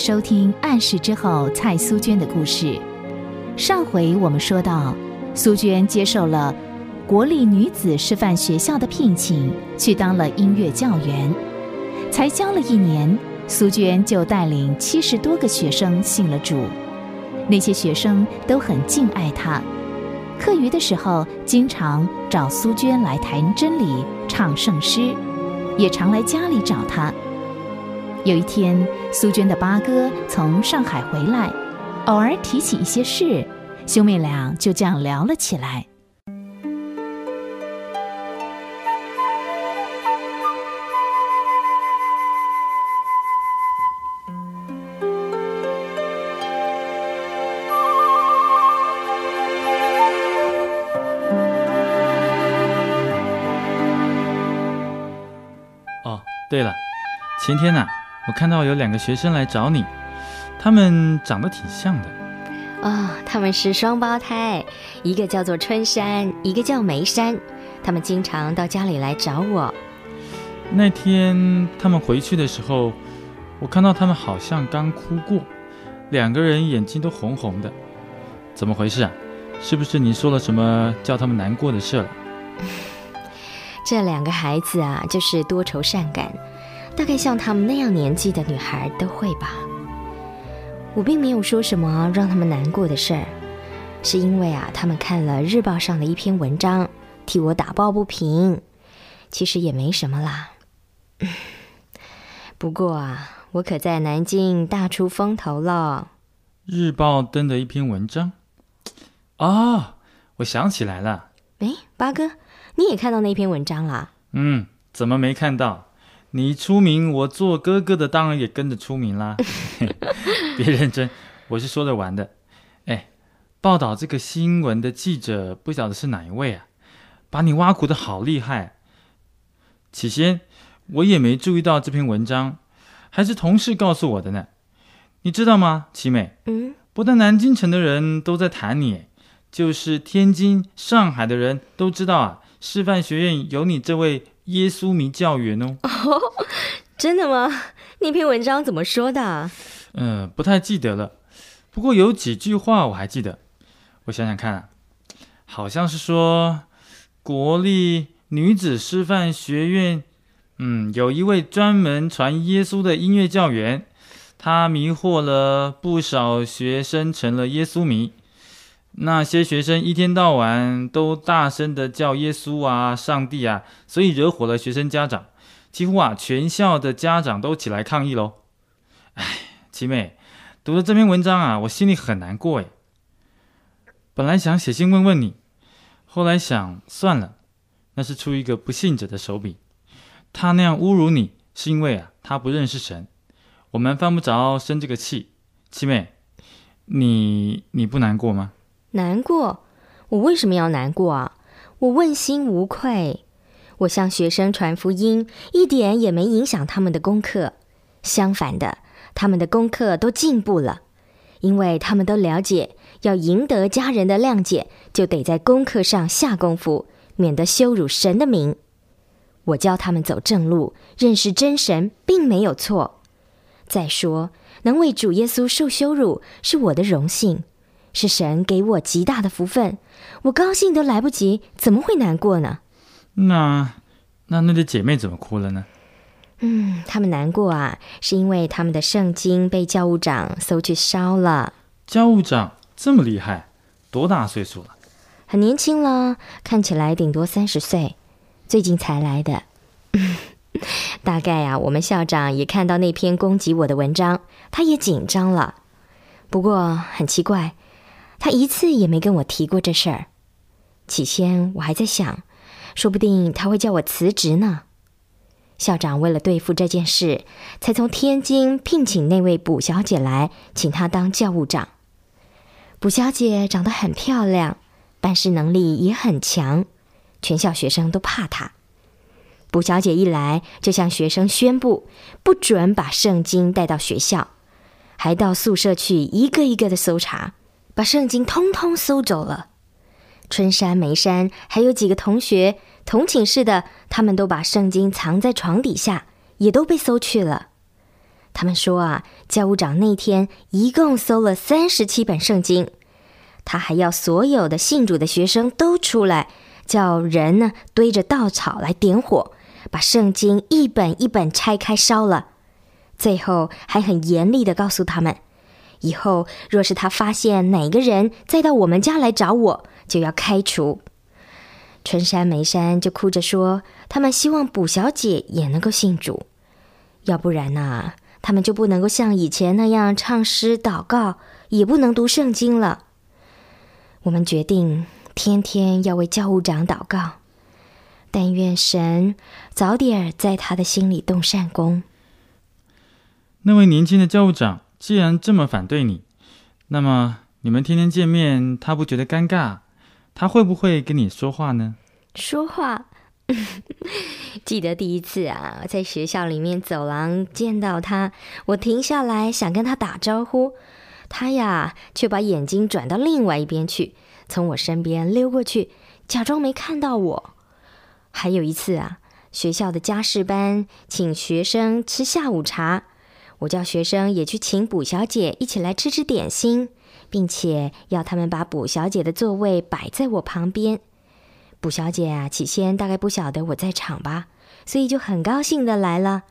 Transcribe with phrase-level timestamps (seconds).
[0.00, 2.74] 收听暗示之后蔡苏娟的故事。
[3.54, 4.94] 上回我们说到，
[5.34, 6.54] 苏娟接受了
[7.06, 11.30] 国立女子师范学校的聘请，去当了音乐教员。
[12.10, 13.14] 才教了一年，
[13.46, 16.56] 苏娟就带领七十多个学生信了主。
[17.46, 19.60] 那些学生都很敬爱她，
[20.38, 25.14] 课余的时候经常找苏娟来谈真理、唱圣诗，
[25.76, 27.12] 也常来家里找她。
[28.24, 31.50] 有一天，苏娟的八哥从上海回来，
[32.04, 33.46] 偶尔提起一些事，
[33.86, 35.86] 兄妹俩就这样聊了起来。
[56.04, 56.74] 哦，对了，
[57.46, 57.86] 前天呢、
[58.30, 59.84] 我看到有两个学生来找你，
[60.56, 62.08] 他们长得挺像的。
[62.80, 64.64] 哦、他们是双胞胎，
[65.02, 67.36] 一个叫做春山，一个叫梅山。
[67.82, 69.74] 他们经常到家里来找我。
[70.70, 72.92] 那天他们回去的时候，
[73.58, 75.40] 我看到他们好像刚哭过，
[76.10, 77.68] 两个人眼睛都红红的，
[78.54, 79.10] 怎么回事啊？
[79.60, 82.08] 是不是你说了什么叫他们难过的事了？
[83.84, 86.32] 这两个孩子啊，就是多愁善感，
[87.00, 89.54] 大概像他们那样年纪的女孩都会吧。
[90.94, 93.24] 我并没有说什么让他们难过的事儿，
[94.02, 96.90] 是因为啊，他们看了日报上的一篇文章，
[97.24, 98.60] 替我打抱不平。
[99.30, 100.50] 其实也没什么啦。
[102.58, 106.08] 不过啊，我可在南京大出风头了。
[106.66, 108.32] 日报登的一篇文章。
[109.38, 109.94] 哦，
[110.36, 111.30] 我想起来了。
[111.60, 112.32] 哎，八哥，
[112.74, 114.10] 你也看到那篇文章啦？
[114.32, 115.86] 嗯，怎么没看到？
[116.32, 119.36] 你出名，我做哥哥的当然也跟着出名啦。
[120.56, 121.10] 别认真，
[121.48, 122.30] 我是说着玩的。
[122.86, 123.10] 哎，
[123.60, 126.66] 报道这个新闻的记者不晓得是哪一位啊，
[127.30, 128.76] 把你挖苦的好厉害。
[129.90, 130.42] 起先
[130.92, 132.58] 我也没注意到这篇文章，
[133.10, 134.46] 还是同事告诉我的呢。
[135.22, 136.36] 你知道吗，齐美？
[136.46, 139.06] 嗯，不但南京城的人都在谈你，
[139.50, 145.76] 就是天津、上海的人都知道啊，师范学院有你这位耶稣迷教员哦。
[146.96, 147.50] 真的吗？
[148.00, 149.50] 那篇文章怎么说的？
[149.94, 151.12] 嗯、不太记得了，
[151.70, 153.38] 不过有几句话我还记得。
[154.04, 154.68] 我想想看啊，
[155.44, 156.62] 好像是说
[157.22, 160.02] 国立女子师范学院，
[160.58, 163.86] 嗯，有一位专门传耶稣的音乐教员，
[164.38, 168.12] 他迷惑了不少学生，成了耶稣迷。
[168.92, 175.26] 那些学生一天到晚都大声的叫耶稣啊、上帝啊，所以惹火了学生家长，
[175.70, 178.34] 几乎啊全校的家长都起来抗议喽。
[179.70, 180.16] 七妹，
[180.64, 182.66] 读了这篇文章啊，我心里很难过哎。
[184.12, 185.34] 本来想写信问问你，
[186.04, 187.36] 后来想算了，
[187.94, 189.56] 那是出于一个不信者的手笔。
[190.32, 193.06] 他那样侮辱你，是因为啊，他不认识神。
[193.70, 195.30] 我们犯不着生这个气。
[195.70, 196.12] 七妹，
[196.86, 198.52] 你你不难过吗？
[198.92, 199.60] 难过？
[200.08, 201.36] 我为什么要难过啊？
[201.78, 203.24] 我问心无愧。
[203.78, 207.54] 我向学生传福音，一点也没影响他们的功课。
[208.02, 208.78] 相反的，
[209.14, 210.82] 他们的功课都进步了，
[211.40, 216.86] 因为他们都了解，要赢得家人的谅解，就得在功课上下功夫，
[217.16, 218.56] 免得羞辱神的名。
[219.44, 223.00] 我教他们走正路，认识真神，并没有错。
[223.66, 224.30] 再说，
[224.62, 227.44] 能为主耶稣受羞辱，是我的荣幸。
[227.92, 229.78] 是神给我极大的福分，
[230.22, 232.58] 我高兴都来不及，怎么会难过呢？
[233.14, 233.72] 那
[234.26, 235.64] 那那对姐妹怎么哭了呢？
[236.40, 241.52] 嗯，他们难过啊，是因为他们的圣经被教务长搜去烧了。
[241.86, 243.48] 教务长这么厉害，
[243.90, 244.68] 多大岁数了？
[245.26, 247.96] 很年轻了，看起来顶多三十岁，
[248.48, 249.42] 最近才来的。
[251.04, 254.20] 大概啊，我们校长也看到那篇攻击我的文章，
[254.50, 255.56] 他也紧张了。
[256.30, 257.54] 不过很奇怪，
[258.20, 260.06] 他一次也没跟我提过这事儿。
[260.86, 262.22] 起先我还在想，
[262.76, 264.62] 说不定他会叫我辞职呢。
[265.58, 267.24] 校长为了对付这件事，
[267.60, 271.68] 才从天津聘请那位卜小姐来，请她当教务长。
[272.78, 274.56] 卜小姐长得很漂亮，
[275.00, 276.64] 办事能力也很强，
[277.20, 278.52] 全校学生都怕她。
[279.50, 281.86] 卜小姐一来，就向学生宣布，
[282.22, 284.28] 不准把圣经带到学校，
[284.96, 287.34] 还到宿舍去一个一个的搜查，
[287.80, 289.46] 把圣经通通搜走了。
[290.28, 296.04] 春山、梅山还有几个同学，同寝室的，他们都把圣经藏在床底下，
[296.36, 297.46] 也都被搜去了。
[298.34, 302.68] 他们说啊，教务长那天一共搜了三十七本圣经，
[303.46, 306.28] 他还要所有的信主的学生都出来，
[306.66, 309.32] 叫人呢堆着稻草来点火，
[309.70, 312.26] 把圣经一本一本拆开烧了。
[312.98, 315.16] 最后还很严厉的告诉他们，
[315.80, 320.80] 以后若是他发现哪个人再到我们家来找我，就要开除。
[321.84, 326.26] 春山梅山就哭着说，他们希望卜小姐也能够信主，
[327.04, 327.94] 要不然呐。
[328.22, 331.16] 他们就不能够像以前那样唱诗祷告，
[331.48, 332.84] 也不能读圣经了。
[334.02, 334.84] 我们决定
[335.14, 337.12] 天天要为教务长祷告，
[338.10, 339.14] 但愿神
[339.54, 341.82] 早点在他的心里动善功。
[343.44, 346.02] 那位年轻的教务长既然这么反对你，
[346.68, 349.58] 那么你们天天见面，他不觉得尴尬？
[350.14, 351.74] 他会不会跟你说话呢？
[352.14, 352.86] 说话。
[354.44, 358.12] 记得第一次啊，在学校里面走廊见到他，
[358.46, 360.54] 我停下来想跟他打招呼，
[361.10, 363.94] 他呀却把眼睛转到另外一边去，
[364.28, 365.70] 从我身边溜过去，
[366.08, 367.30] 假装没看到我。
[368.10, 368.98] 还有一次啊，
[369.30, 372.84] 学校的家事班请学生吃下午茶，
[373.40, 376.68] 我叫学生也去请卜小姐一起来吃吃点心，
[377.10, 380.80] 并且要他们把卜小姐的座位摆在我旁边。
[381.60, 384.28] 卜小姐啊，起先大概不晓得我在场吧，
[384.64, 386.22] 所以就很高兴的来了。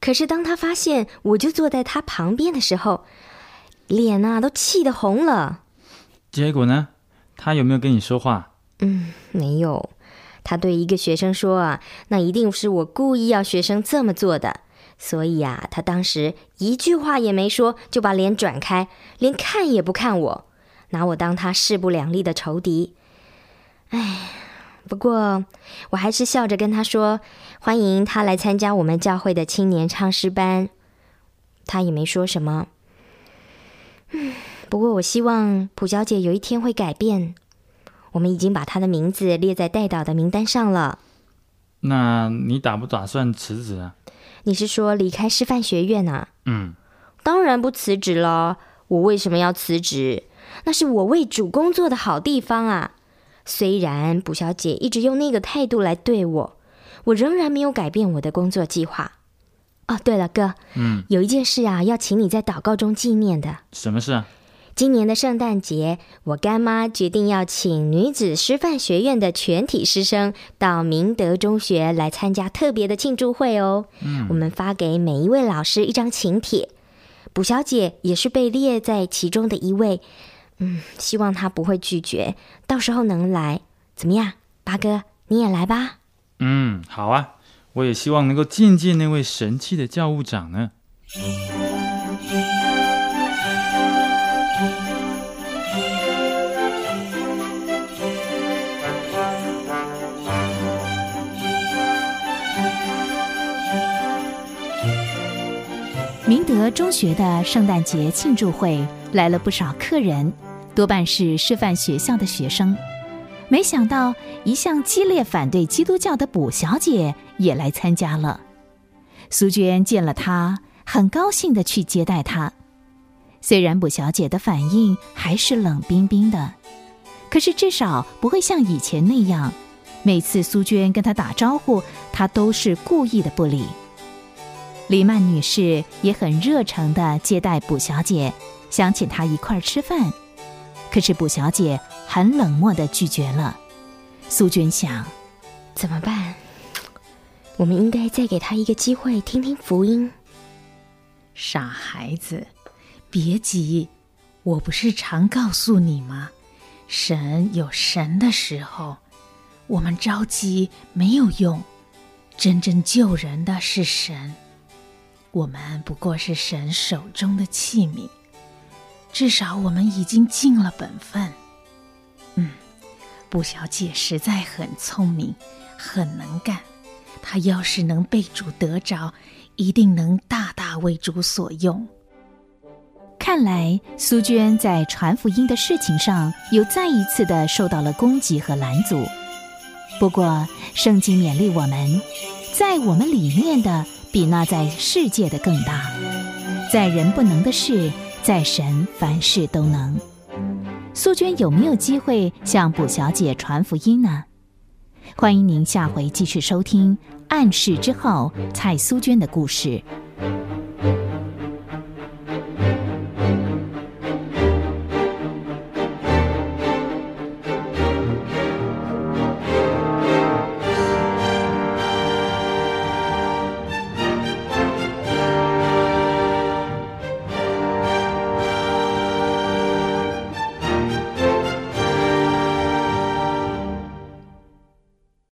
[0.00, 3.04] 可是当她发现我就坐在她旁边的时候，
[3.86, 5.60] 脸呐都气得红了。
[6.30, 6.88] 结果呢，
[7.36, 8.52] 她有没有跟你说话？
[8.80, 9.90] 嗯，没有。
[10.42, 14.60] 她对一个学生说啊，那一定是我故意要学生这么做的。
[15.06, 20.44] 所以呀，他当时一句话也没说，就把脸转开，连看也不看我，
[20.92, 22.94] 拿我当他势不两立的仇敌。
[23.90, 24.30] 哎，
[24.88, 25.44] 不过
[25.90, 27.20] 我还是笑着跟他说
[27.60, 30.70] ：“欢迎他来参加我们教会的青年唱诗班。”
[31.68, 32.68] 他也没说什么。
[34.12, 34.32] 嗯，
[34.70, 37.34] 不过我希望普小姐有一天会改变。
[38.12, 40.98] 我们已经把她的名字列在代祷的名单上了。
[41.80, 43.96] 那你打不打算辞职啊？
[44.44, 46.28] 你是说离开师范学院啊？
[46.46, 46.74] 嗯，
[47.22, 48.58] 当然不辞职了。
[48.88, 50.24] 我为什么要辞职？
[50.64, 52.92] 那是我为主工作的好地方啊。
[53.44, 56.56] 虽然卜小姐一直用那个态度来对我，
[57.04, 59.12] 我仍然没有改变我的工作计划。
[59.86, 63.58] 哦，对了，哥，嗯，有一件事啊，要请你在祷告中纪念的。
[63.72, 64.26] 什么事啊？
[64.76, 73.86] 今年的圣诞节，我干妈决定要请女子师范学院的全体师生到明德中学来参加特别的庆祝会哦。
[74.02, 76.68] 嗯，我们发给每一位老师一张请帖，
[77.32, 80.00] 卜小姐也是被列在其中的一位。
[80.58, 82.34] 嗯，希望她不会拒绝，
[82.66, 83.60] 到时候能来，
[83.94, 84.32] 怎么样？
[84.64, 85.98] 八哥，你也来吧。
[86.40, 87.34] 嗯，好啊，
[87.74, 90.72] 我也希望能够见见那位神气的教务长呢。
[106.34, 110.32] 明德中学的圣诞节庆祝会来了不少客人。
[110.74, 112.76] 多半是师范学校的学生，
[113.46, 114.12] 没想到
[114.42, 118.40] 一向激烈反对基督教的卜小姐也来参加了。
[119.30, 122.52] 苏娟见了她，很高兴的去接待她。
[123.40, 126.54] 虽然卜小姐的反应还是冷冰冰的，
[127.30, 129.52] 可是至少不会像以前那样，
[130.02, 131.80] 每次苏娟跟她打招呼，
[132.12, 133.64] 她都是故意的不理。
[134.88, 138.32] 李曼女士也很热诚地接待卜小姐，
[138.70, 140.12] 想请她一块儿吃饭。
[140.90, 143.58] 可是卜小姐很冷漠地拒绝了。
[144.28, 145.04] 苏娟想，
[145.74, 146.34] 怎么办？
[147.56, 150.10] 我们应该再给她一个机会，听听福音。
[151.34, 152.46] 傻孩子，
[153.10, 153.88] 别急，
[154.42, 156.30] 我不是常告诉你吗？
[156.86, 158.98] 神有神的时候，
[159.66, 161.62] 我们着急没有用。
[162.36, 164.34] 真正救人的是神，
[165.34, 168.08] 我们不过是神手中的器皿。
[169.12, 171.32] 至少我们已经尽了本分。
[172.36, 172.50] 嗯，
[173.28, 175.34] 布小姐实在很聪明，
[175.76, 176.58] 很能干。
[177.20, 179.12] 她要是能被主得着，
[179.56, 181.86] 一定能大大为主所用。
[183.18, 189.04] 看来苏娟在传福音的事情上，又再一次的受到了攻击和拦阻。
[189.98, 192.00] 不过，圣经勉励我们，
[192.52, 195.90] 在我们里面的，比那在世界的更大。
[196.72, 197.90] 在人不能的事。
[198.22, 200.00] 在神凡事都能。
[200.94, 204.24] 苏娟有没有机会向卜小姐传福音呢？
[205.14, 206.96] 欢迎您下回继续收听
[207.28, 209.82] 《暗示之后》蔡苏娟的故事。